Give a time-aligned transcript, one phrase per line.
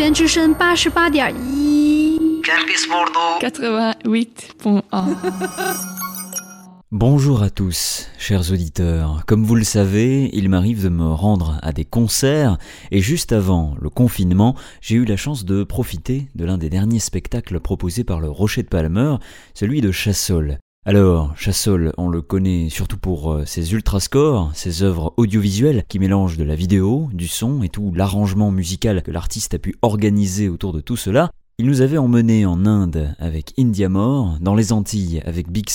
[0.00, 2.18] 园之声八十八点一。
[2.42, 4.82] 88.1.
[6.92, 9.24] Bonjour à tous, chers auditeurs.
[9.26, 12.56] Comme vous le savez, il m'arrive de me rendre à des concerts
[12.90, 17.00] et juste avant le confinement, j'ai eu la chance de profiter de l'un des derniers
[17.00, 19.16] spectacles proposés par le Rocher de Palmer,
[19.54, 20.58] celui de Chassol.
[20.83, 26.37] Alors, Chassol, on le connaît surtout pour euh, ses ultrascores, ses œuvres audiovisuelles qui mélangent
[26.37, 30.73] de la vidéo, du son et tout l'arrangement musical que l'artiste a pu organiser autour
[30.73, 31.29] de tout cela.
[31.61, 35.69] Il nous avait emmenés en Inde avec Indiamore, dans les Antilles avec Big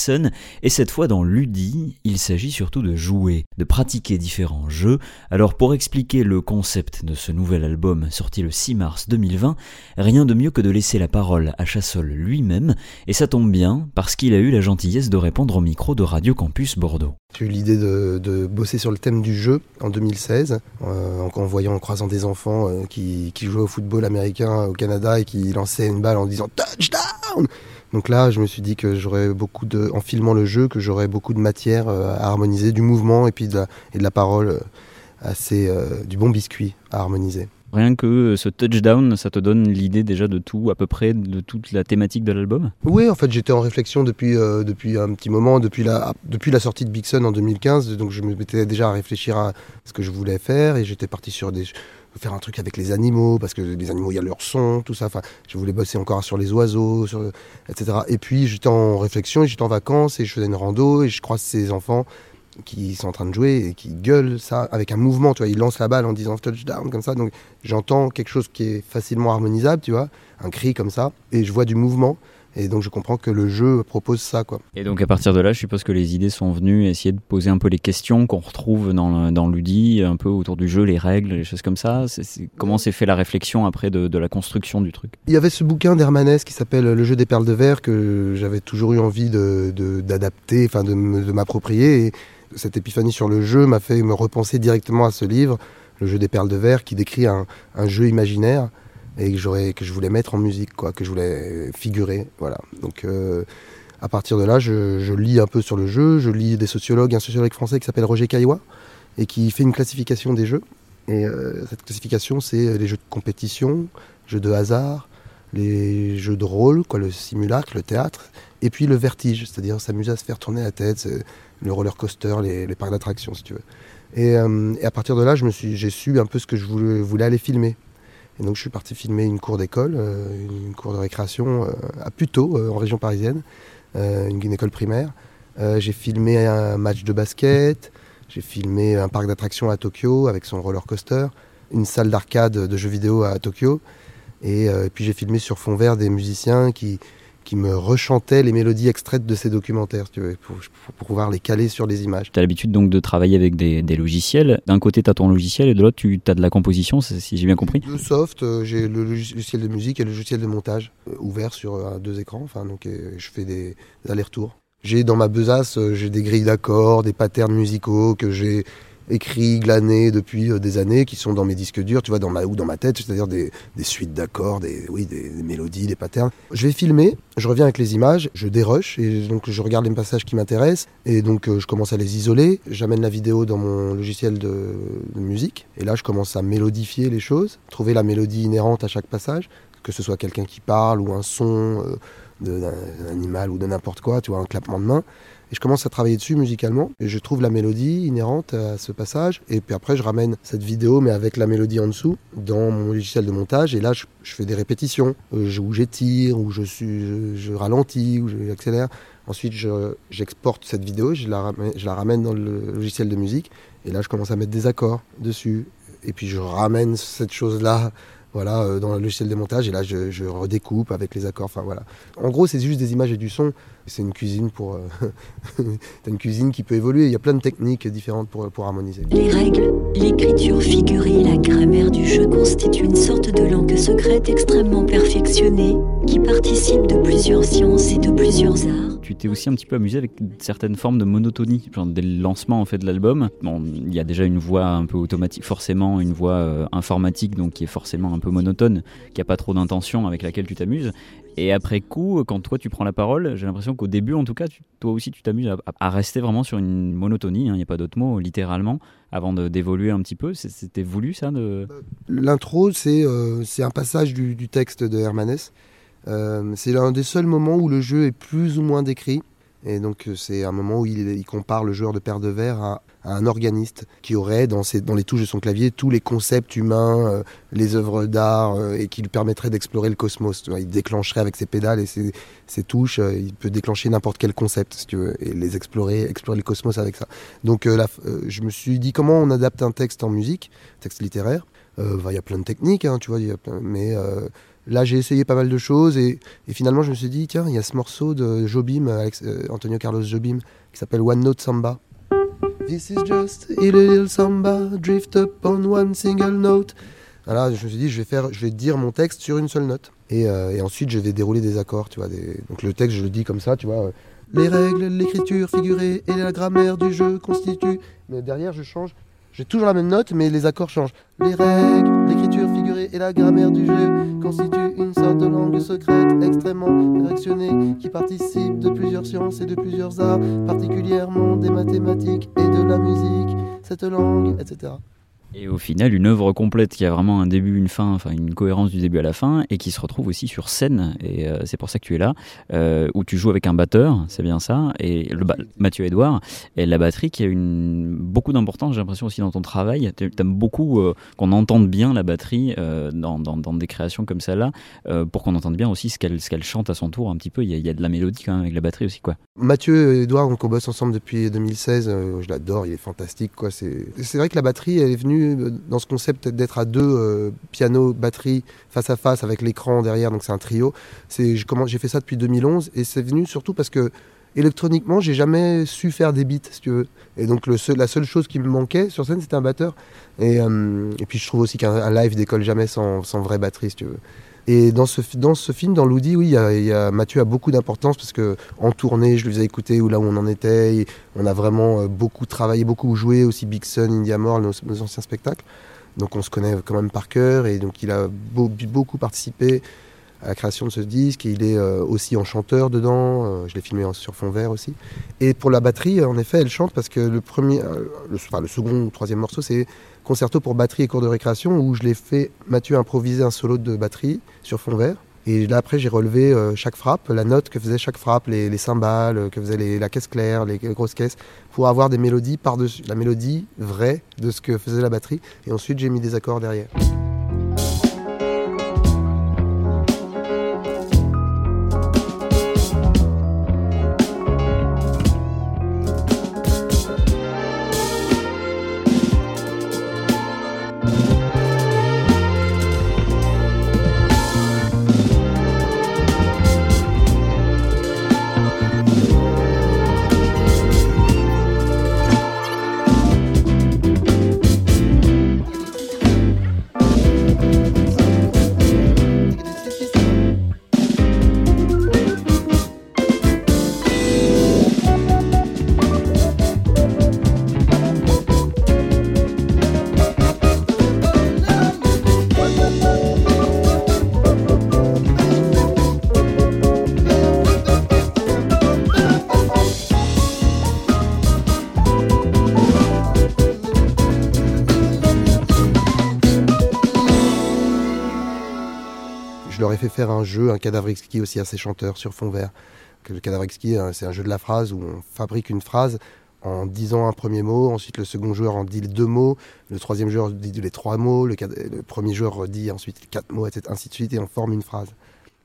[0.61, 4.99] et cette fois dans Ludi, il s'agit surtout de jouer, de pratiquer différents jeux.
[5.31, 9.55] Alors pour expliquer le concept de ce nouvel album sorti le 6 mars 2020,
[9.97, 12.75] rien de mieux que de laisser la parole à Chassol lui-même,
[13.07, 16.03] et ça tombe bien parce qu'il a eu la gentillesse de répondre au micro de
[16.03, 17.15] Radio Campus Bordeaux.
[17.37, 21.45] J'ai eu l'idée de, bosser sur le thème du jeu en 2016, euh, en, en
[21.45, 25.25] voyant, en croisant des enfants euh, qui, qui jouaient au football américain au Canada et
[25.25, 27.47] qui lançaient une balle en disant touchdown.
[27.93, 30.79] Donc là, je me suis dit que j'aurais beaucoup de, en filmant le jeu, que
[30.79, 34.03] j'aurais beaucoup de matière euh, à harmoniser, du mouvement et puis de la, et de
[34.03, 34.59] la parole, euh,
[35.21, 37.47] assez euh, du bon biscuit à harmoniser.
[37.73, 41.41] Rien que ce touchdown, ça te donne l'idée déjà de tout, à peu près de
[41.41, 42.71] toute la thématique de l'album?
[42.85, 46.49] Oui, en fait, j'étais en réflexion depuis, euh, depuis un petit moment, depuis la, depuis
[46.49, 47.97] la sortie de Big Sun en 2015.
[47.97, 49.51] Donc, je me mettais déjà à réfléchir à
[49.83, 51.65] ce que je voulais faire et j'étais parti sur des
[52.17, 54.81] faire un truc avec les animaux parce que les animaux il y a leur son
[54.81, 55.05] tout ça.
[55.05, 57.31] Enfin je voulais bosser encore sur les oiseaux sur,
[57.69, 61.09] etc et puis j'étais en réflexion j'étais en vacances et je faisais une rando et
[61.09, 62.05] je croise ces enfants
[62.65, 65.49] qui sont en train de jouer et qui gueulent ça avec un mouvement, tu vois,
[65.49, 67.31] ils lancent la balle en disant touchdown comme ça, donc
[67.63, 70.09] j'entends quelque chose qui est facilement harmonisable, tu vois,
[70.41, 72.17] un cri comme ça, et je vois du mouvement,
[72.57, 74.59] et donc je comprends que le jeu propose ça, quoi.
[74.75, 77.19] Et donc à partir de là, je suppose que les idées sont venues essayer de
[77.19, 80.83] poser un peu les questions qu'on retrouve dans, dans l'UDI, un peu autour du jeu,
[80.83, 82.05] les règles, les choses comme ça.
[82.57, 85.13] Comment s'est fait la réflexion après de, de, la construction du truc?
[85.27, 88.33] Il y avait ce bouquin d'Hermanès qui s'appelle Le jeu des perles de verre que
[88.35, 92.11] j'avais toujours eu envie de, de, d'adapter, enfin de, de m'approprier, et
[92.55, 95.57] cette épiphanie sur le jeu m'a fait me repenser directement à ce livre,
[95.99, 97.45] Le jeu des perles de verre, qui décrit un,
[97.75, 98.69] un jeu imaginaire
[99.17, 102.27] et que, j'aurais, que je voulais mettre en musique, quoi, que je voulais figurer.
[102.39, 102.57] Voilà.
[102.81, 103.43] Donc euh,
[104.01, 107.15] à partir de là, je, lis un peu sur le jeu, je lis des sociologues,
[107.15, 108.59] un sociologue français qui s'appelle Roger Caillois
[109.17, 110.61] et qui fait une classification des jeux.
[111.07, 113.87] Et euh, cette classification, c'est les jeux de compétition,
[114.27, 115.07] jeux de hasard,
[115.53, 118.29] les jeux de rôle, quoi, le simulacre, le théâtre,
[118.61, 121.07] et puis le vertige, c'est-à-dire s'amuser à se faire tourner la tête,
[121.61, 123.61] le roller coaster, les, parcs d'attractions, si tu veux.
[124.15, 126.55] Et, euh, à partir de là, je me suis, j'ai su un peu ce que
[126.55, 127.75] je voulais, aller filmer.
[128.39, 131.71] Et donc, je suis parti filmer une cour d'école, euh, une cour de récréation euh,
[132.03, 133.41] à Puteaux, en région parisienne,
[133.95, 135.11] euh, une, école primaire.
[135.59, 137.91] Euh, j'ai filmé un match de basket,
[138.29, 141.27] j'ai filmé un parc d'attractions à Tokyo avec son roller coaster,
[141.71, 143.81] une salle d'arcade de jeux vidéo à Tokyo.
[144.43, 146.99] Et, euh, et puis, j'ai filmé sur fond vert des musiciens qui,
[147.47, 150.57] qui me rechantait les mélodies extraites de ces documentaires, tu veux, pour,
[150.97, 152.29] pour, pouvoir les caler sur les images.
[152.29, 154.59] Tu as l'habitude donc de travailler avec des, des logiciels.
[154.67, 157.37] D'un côté, tu as ton logiciel et de l'autre, tu as de la composition, si
[157.37, 157.81] j'ai bien compris.
[157.87, 161.53] Le soft, euh, j'ai le logiciel de musique et le logiciel de montage euh, ouvert
[161.53, 162.41] sur euh, deux écrans.
[162.43, 164.57] Enfin, donc, je fais des, des allers-retours.
[164.83, 168.65] J'ai dans ma besace, j'ai des grilles d'accords, des patterns musicaux que j'ai
[169.09, 172.29] écrits, glanés depuis euh, des années, qui sont dans mes disques durs, tu vois, dans
[172.29, 175.95] ma, ou dans ma tête, c'est-à-dire des, des, suites d'accords, des, oui, des, mélodies, des
[175.95, 176.31] patterns.
[176.51, 179.93] Je vais filmer, je reviens avec les images, je dérush, et donc je regarde les
[179.93, 183.57] passages qui m'intéressent, et donc euh, je commence à les isoler, j'amène la vidéo dans
[183.57, 184.75] mon logiciel de,
[185.15, 188.87] de musique, et là je commence à mélodifier les choses, trouver la mélodie inhérente à
[188.87, 189.49] chaque passage,
[189.83, 191.95] que ce soit quelqu'un qui parle, ou un son euh,
[192.41, 192.73] d'un
[193.09, 195.03] animal, ou de n'importe quoi, tu vois, un clapement de main.
[195.51, 196.91] Et je commence à travailler dessus musicalement.
[196.99, 199.41] Et je trouve la mélodie inhérente à ce passage.
[199.49, 202.87] Et puis après, je ramène cette vidéo, mais avec la mélodie en dessous, dans mon
[202.87, 203.73] logiciel de montage.
[203.73, 207.53] Et là, je, je fais des répétitions, euh, où j'étire, où je, suis, je, je
[207.53, 208.89] ralentis, où j'accélère.
[209.27, 209.53] Ensuite,
[210.09, 213.51] j'exporte cette vidéo, je je la ramène dans le logiciel de musique.
[213.85, 215.67] Et là, je commence à mettre des accords dessus.
[216.03, 217.91] Et puis, je ramène cette chose-là
[218.37, 221.81] voilà, euh, dans le logiciel de montage, et là je, redécoupe avec les accords, voilà.
[222.21, 223.51] En gros, c'est juste des images et du son,
[223.87, 224.75] c'est une cuisine pour...
[224.75, 225.63] Euh,
[226.07, 229.01] une cuisine qui peut évoluer, il y a plein de techniques différentes pour, pour harmoniser.
[229.09, 234.85] Les règles, l'écriture figurée, la grammaire du jeu constituent une sorte de langue secrète extrêmement
[234.85, 235.75] perfectionnée,
[236.05, 238.86] qui participe de plusieurs sciences et de plusieurs arts.
[239.07, 242.21] Tu t'es aussi un petit peu amusé avec certaines formes de monotonie, genre dès le
[242.21, 243.29] lancement en fait de l'album.
[243.41, 247.35] Bon, il y a déjà une voix un peu automatique, forcément une voix euh, informatique,
[247.35, 248.83] donc qui est forcément un peu monotone,
[249.13, 250.91] qui a pas trop d'intention avec laquelle tu t'amuses.
[251.37, 254.33] Et après coup, quand toi tu prends la parole, j'ai l'impression qu'au début, en tout
[254.33, 254.47] cas,
[254.81, 257.77] toi aussi tu t'amuses à, rester vraiment sur une monotonie, hein, il n'y a pas
[257.77, 258.79] d'autre mot, littéralement,
[259.13, 260.33] avant d'évoluer un petit peu.
[260.33, 261.31] C'était voulu ça.
[262.09, 265.53] L'intro, c'est euh, un passage du, du texte de Hermanès.
[266.07, 269.21] Euh, c'est l'un des seuls moments où le jeu est plus ou moins décrit.
[269.65, 272.61] Et donc euh, c'est un moment où il, compare le joueur de paire de verre
[272.61, 274.61] à, un organiste qui aurait dans,
[274.95, 279.01] les touches de son clavier tous les concepts humains, euh, les œuvres d'art et qui
[279.01, 280.43] lui permettraient d'explorer le cosmos.
[280.57, 284.87] Il déclencherait avec ses pédales et ses, touches, il peut déclencher n'importe quel concept si
[284.87, 287.07] tu veux, et les explorer, explorer le cosmos avec ça.
[287.45, 290.51] Donc je me suis dit comment on adapte un texte en musique,
[290.81, 291.45] texte littéraire?
[291.77, 293.19] Bah, il y a plein de techniques, hein, tu vois,
[293.61, 293.95] mais
[294.67, 296.19] Là, j'ai essayé pas mal de choses et,
[296.49, 299.77] finalement, je me suis dit, tiens, il y a ce morceau de Jobim, euh, Antonio
[299.77, 300.39] Carlos Jobim,
[300.73, 301.79] qui s'appelle One Note Samba.
[302.67, 306.75] This is just a little samba, drift up on one single note.
[307.25, 309.47] Voilà, je me suis dit, je vais, faire, je vais dire mon texte sur une
[309.47, 309.93] seule note.
[310.09, 312.09] Et, euh, ensuite, je vais dérouler des accords, tu vois.
[312.49, 313.85] Donc le texte, je le dis comme ça, tu vois.
[313.85, 313.91] Euh,
[314.33, 317.79] les règles, l'écriture figurée et la grammaire du jeu constituent.
[318.09, 318.93] Mais derrière, je change.
[319.31, 320.93] J'ai toujours la même note, mais les accords changent.
[321.19, 321.96] Les règles,
[322.91, 328.59] et la grammaire du jeu constituent une sorte de langue secrète extrêmement perfectionnée qui participe
[328.59, 333.37] de plusieurs sciences et de plusieurs arts, particulièrement des mathématiques et de la musique.
[333.63, 334.73] Cette langue, etc.
[335.39, 338.33] Et au final, une œuvre complète qui a vraiment un début, une fin, enfin une
[338.33, 340.95] cohérence du début à la fin, et qui se retrouve aussi sur scène.
[340.99, 342.15] Et euh, c'est pour ça que tu es là,
[342.53, 345.11] euh, où tu joues avec un batteur, c'est bien ça, et
[345.59, 346.21] Mathieu Edouard,
[346.55, 349.91] et la batterie qui a une beaucoup d'importance, j'ai l'impression aussi dans ton travail.
[349.95, 352.55] Tu aimes beaucoup euh, qu'on entende bien la batterie
[352.93, 354.51] dans, dans, des créations comme celle-là,
[355.11, 357.43] pour qu'on entende bien aussi ce qu'elle qu'elle chante à son tour un petit peu.
[357.43, 359.01] Il y, a, il y, a, de la mélodie quand même avec la batterie aussi,
[359.01, 359.17] quoi.
[359.35, 361.89] Mathieu Edouard, on bosse ensemble depuis 2016.
[362.21, 363.51] je l'adore, il est fantastique, quoi.
[363.51, 367.31] C'est vrai que la batterie, elle est venue dans ce concept d'être à deux, euh,
[367.51, 370.73] piano, batterie, face à face avec l'écran derrière, donc c'est un trio.
[371.17, 373.91] J'ai fait ça depuis 2011 et c'est venu surtout parce que
[374.35, 376.87] électroniquement, j'ai jamais su faire des beats, si tu veux.
[377.17, 379.75] Et donc la seule chose qui me manquait sur scène, c'était un batteur.
[380.19, 383.71] Et, euh, et, puis je trouve aussi qu'un live décolle jamais sans, sans vraie batterie,
[383.71, 383.97] si tu veux.
[384.49, 387.97] Et dans ce, dans ce film, dans Loudi, oui, y a, Mathieu a beaucoup d'importance
[387.97, 390.85] parce que en tournée, je lui faisais écouter où là où on en était.
[391.17, 395.03] on a vraiment euh, beaucoup travaillé, beaucoup joué aussi Big Sun, India Moore, nos, anciens
[395.03, 395.43] spectacles.
[395.97, 399.63] Donc on se connaît quand même par cœur et donc il a beaucoup participé
[400.21, 401.25] à la création de ce disque.
[401.25, 403.25] il est euh, aussi en chanteur dedans.
[403.25, 404.73] Euh, je l'ai filmé sur fond vert aussi.
[405.19, 407.61] Et pour la batterie, en effet, elle chante parce que le premier,
[408.09, 409.67] le, enfin, le second ou troisième morceau, c'est
[410.03, 413.57] concerto pour batterie et cours de récréation où je l'ai fait Mathieu improviser un solo
[413.57, 414.95] de batterie sur fond vert.
[415.27, 418.57] Et là après j'ai relevé euh, chaque frappe, la note que faisait chaque frappe, les,
[418.57, 421.17] cymbales, euh, que faisait la caisse claire, les grosses caisses,
[421.51, 425.19] pour avoir des mélodies par-dessus, la mélodie vraie de ce que faisait la batterie.
[425.45, 426.67] Et ensuite j'ai mis des accords derrière.
[489.77, 492.51] Fait faire un jeu, un cadavre exquis aussi à ses chanteurs sur fond vert.
[493.09, 495.97] Le cadavre exquis, hein, c'est un jeu de la phrase où on fabrique une phrase
[496.41, 499.37] en disant un premier mot, ensuite le second joueur en dit deux mots,
[499.69, 501.35] le troisième joueur dit les trois mots, le,
[501.83, 503.67] premier joueur dit ensuite les quatre mots, etc.
[503.69, 504.89] ainsi de suite, et on forme une phrase.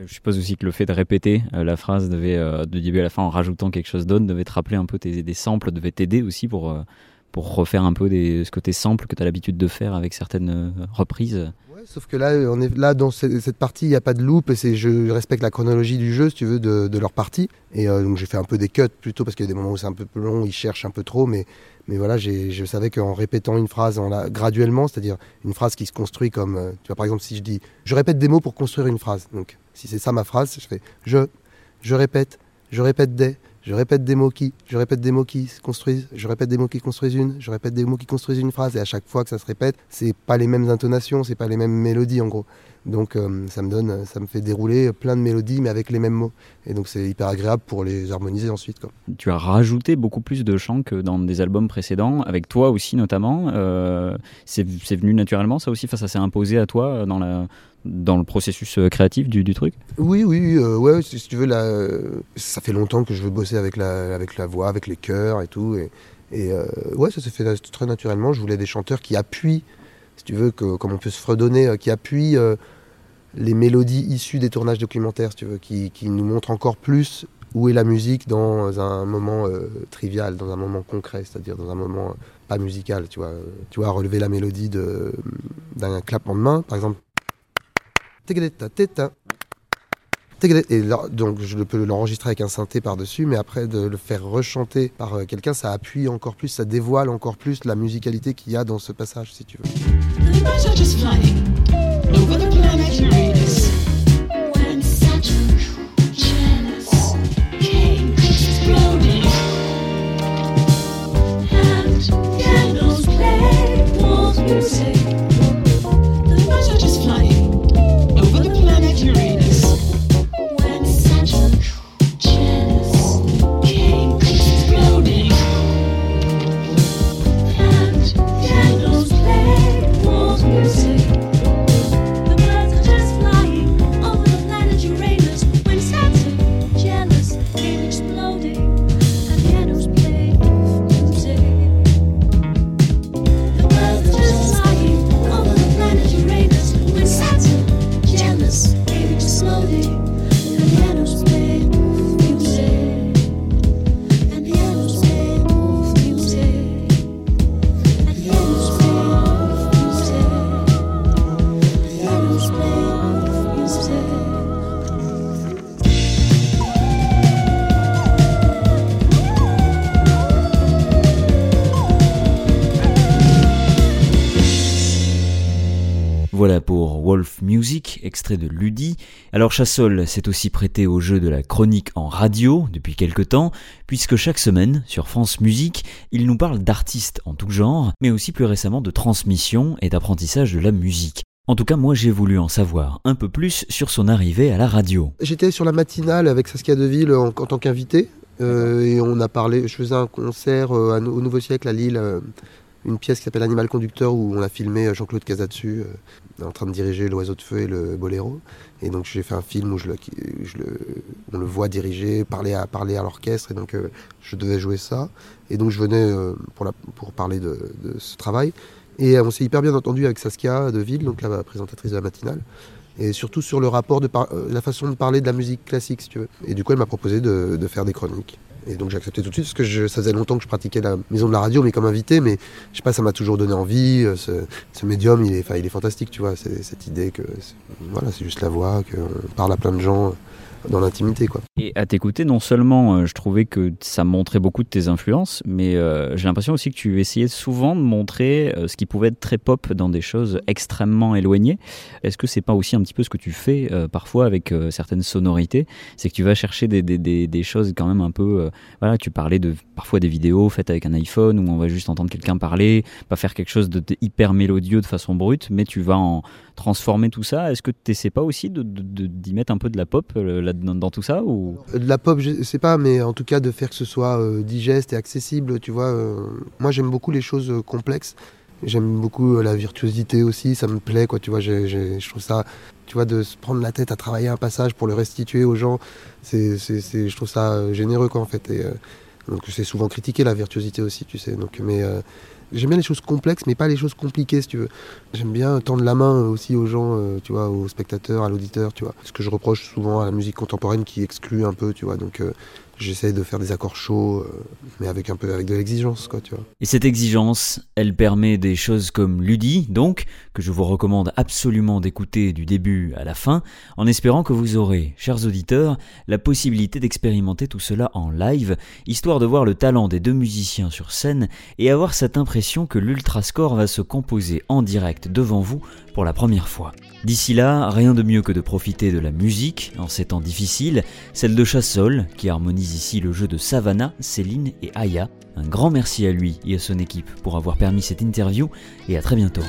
[0.01, 3.01] Je suppose aussi que le fait de répéter euh, la phrase devait, euh, de début
[3.01, 5.35] à la fin, en rajoutant quelque chose d'autre, devait te rappeler un peu tes, des
[5.35, 6.83] samples, devait t'aider aussi pour, euh,
[7.31, 10.15] pour refaire un peu des, ce côté sample que tu as l'habitude de faire avec
[10.15, 11.53] certaines reprises
[11.87, 14.51] sauf que là, on est là dans cette partie, il n'y a pas de loop
[14.51, 17.49] et je respecte la chronologie du jeu, si tu veux, de, leur partie.
[17.75, 19.59] Et euh, donc j'ai fait un peu des cuts plutôt parce qu'il y a des
[19.59, 21.47] moments où c'est un peu plus long, ils cherchent un peu trop, mais
[21.89, 25.93] mais voilà, je savais qu'en répétant une phrase en graduellement, c'est-à-dire une phrase qui se
[25.93, 28.55] construit comme, euh, tu vois, par exemple, si je dis, je répète des mots pour
[28.55, 29.27] construire une phrase.
[29.33, 31.27] Donc, si c'est ça ma phrase, je fais je,
[31.81, 32.39] je répète,
[32.71, 36.09] je répète des, je répète des mots qui, je répète des mots qui se construisent,
[36.13, 38.77] je répète des mots qui construisent une, je répète des mots qui construisent une phrase,
[38.77, 41.47] et à chaque fois que ça se répète, c'est pas les mêmes intonations, c'est pas
[41.47, 42.45] les mêmes mélodies en gros.
[42.85, 45.99] Donc euh, ça me donne, ça me fait dérouler plein de mélodies mais avec les
[45.99, 46.33] mêmes mots.
[46.67, 48.81] Et donc c'est hyper agréable pour les harmoniser ensuite.
[48.81, 48.91] Quoi.
[49.19, 52.97] Tu as rajouté beaucoup plus de chants que dans des albums précédents, avec toi aussi
[52.97, 53.51] notamment.
[53.55, 57.47] Euh, c'est venu naturellement ça aussi, enfin, ça s'est imposé à toi dans, la,
[57.85, 59.75] dans le processus euh, créatif du, du truc?
[59.99, 61.89] Oui, oui, ouais, si, tu veux, là,
[62.35, 65.41] ça fait longtemps que je veux bosser avec la, avec la voix, avec les chœurs
[65.41, 65.77] et tout.
[65.77, 65.91] Et,
[66.33, 66.53] et
[66.97, 68.33] ouais, ça s'est fait très naturellement.
[68.33, 69.63] Je voulais des chanteurs qui appuient
[70.17, 72.57] si tu veux, que, comme on peut se fredonner, euh, qui appuie euh,
[73.35, 77.69] les mélodies issues des tournages documentaires, si tu veux, qui, nous montrent encore plus où
[77.69, 81.75] est la musique dans un moment euh, trivial, dans un moment concret, c'est-à-dire dans un
[81.75, 82.17] moment
[82.49, 83.33] pas musical, tu vois.
[83.69, 86.99] Tu vois, relever la mélodie d'un clapement de main, par exemple.
[90.45, 94.93] Et donc je peux l'enregistrer avec un synthé par-dessus, mais après de le faire rechanter
[94.99, 98.57] par euh, quelqu'un, ça appuie encore plus, ça dévoile encore plus la musicalité qu'il y
[98.57, 99.65] a dans ce passage, si tu veux.
[178.03, 178.97] Extrait de Ludi.
[179.33, 183.53] Alors Chassol s'est aussi prêté au jeu de la chronique en radio depuis quelque temps,
[183.87, 188.33] puisque chaque semaine, sur France Musique, il nous parle d'artistes en tout genre, mais aussi
[188.33, 191.23] plus récemment de transmission et d'apprentissage de la musique.
[191.49, 194.59] En tout cas, moi j'ai voulu en savoir un peu plus sur son arrivée à
[194.59, 195.13] la radio.
[195.21, 198.09] J'étais sur la matinale avec Saskia Deville en, en tant qu'invité,
[198.41, 201.97] euh, et on a parlé, je faisais un concert euh, au Nouveau Siècle à Lille,
[201.97, 202.21] euh,
[202.85, 205.85] une pièce qui s'appelle Animal Conducteur où on a filmé Jean-Claude Casatsu
[206.43, 208.41] en train de diriger l'oiseau de feu et le boléro.
[208.81, 209.79] Et donc j'ai fait un film où
[211.33, 214.77] on le voit diriger, parler à, parler à l'orchestre, et donc euh, je devais jouer
[214.77, 215.09] ça.
[215.51, 217.59] Et donc je venais euh, pour, parler de,
[217.99, 218.53] ce travail.
[218.99, 221.97] Et euh, on s'est hyper bien entendu avec Saskia de Ville, donc la présentatrice de
[221.97, 222.41] la matinale.
[222.99, 224.09] Et surtout sur le rapport de
[224.51, 226.29] la façon de parler de la musique classique, si tu veux.
[226.47, 228.39] Et du coup, elle m'a proposé de, faire des chroniques.
[228.69, 230.81] Et donc j'ai accepté tout de suite parce que ça faisait longtemps que je pratiquais
[230.81, 232.21] la maison de la radio, mais comme invité.
[232.21, 232.39] Mais
[232.73, 234.05] je sais pas, ça m'a toujours donné envie.
[234.05, 236.37] Euh, ce, médium, il est, il est fantastique, tu vois.
[236.37, 237.23] Cette idée que
[237.91, 240.15] voilà, c'est juste la voix, qu'on parle à plein de gens
[240.69, 241.27] dans l'intimité.
[241.27, 241.41] quoi.
[241.57, 245.43] Et à t'écouter, non seulement euh, je trouvais que ça montrait beaucoup de tes influences,
[245.47, 249.09] mais euh, j'ai l'impression aussi que tu essayais souvent de montrer euh, ce qui pouvait
[249.09, 251.59] être très pop dans des choses extrêmement éloignées.
[252.03, 255.03] Est-ce que c'est pas aussi un petit peu ce que tu fais parfois avec certaines
[255.03, 255.67] sonorités?
[255.97, 258.51] C'est que tu vas chercher des, choses quand même un peu...
[258.81, 261.89] voilà, tu parlais de parfois des vidéos faites avec un iPhone où on va juste
[261.89, 265.81] entendre quelqu'un parler, pas faire quelque chose de, hyper mélodieux de façon brute, mais tu
[265.81, 266.23] vas en
[266.57, 267.51] transformer tout ça.
[267.51, 270.13] Est-ce que tu n'essaies pas aussi d'y mettre un peu de la pop
[270.53, 271.59] dans, tout ça ou...
[271.73, 274.21] De la pop, je sais pas, mais en tout cas de faire que ce soit
[274.21, 275.87] euh, digeste et accessible, tu vois.
[275.89, 276.27] Euh,
[276.59, 278.15] moi j'aime beaucoup les choses euh, complexes.
[278.63, 281.41] J'aime beaucoup la virtuosité aussi, ça me plaît, quoi, tu vois.
[281.41, 282.45] je trouve ça,
[282.87, 285.57] tu vois, de se prendre la tête à travailler un passage pour le restituer aux
[285.57, 285.81] gens,
[286.23, 288.53] c'est, je trouve ça généreux, quoi, en fait.
[289.27, 291.33] Donc c'est souvent critiqué la virtuosité aussi, tu sais.
[291.33, 291.83] Donc, mais
[292.53, 294.69] J'aime bien les choses complexes, mais pas les choses compliquées, si tu veux.
[295.15, 298.73] J'aime bien tendre la main aussi aux gens, euh, tu vois, aux spectateurs, à l'auditeur,
[298.75, 298.95] tu vois.
[299.05, 301.97] Ce que je reproche souvent à la musique contemporaine qui exclut un peu, tu vois.
[301.97, 302.33] Donc, euh,
[302.83, 304.45] j'essaie de faire des accords chauds, euh,
[304.81, 306.45] mais avec un peu avec de l'exigence, quoi, tu vois.
[306.61, 311.81] Et cette exigence, elle permet des choses comme Ludi, donc, que je vous recommande absolument
[311.81, 313.43] d'écouter du début à la fin,
[313.77, 319.19] en espérant que vous aurez, chers auditeurs, la possibilité d'expérimenter tout cela en live, histoire
[319.19, 323.55] de voir le talent des deux musiciens sur scène et avoir cette impression que l'Ultrascore
[323.55, 325.63] va se composer en direct devant vous
[325.95, 326.73] pour la première fois.
[327.05, 330.85] D'ici là, rien de mieux que de profiter de la musique en ces temps difficiles,
[331.13, 335.09] celle de Chassol, qui harmonise ici le jeu de Savannah, Céline et Aya.
[335.35, 338.51] Un grand merci à lui et à son équipe pour avoir permis cette interview
[338.89, 339.43] et à très bientôt.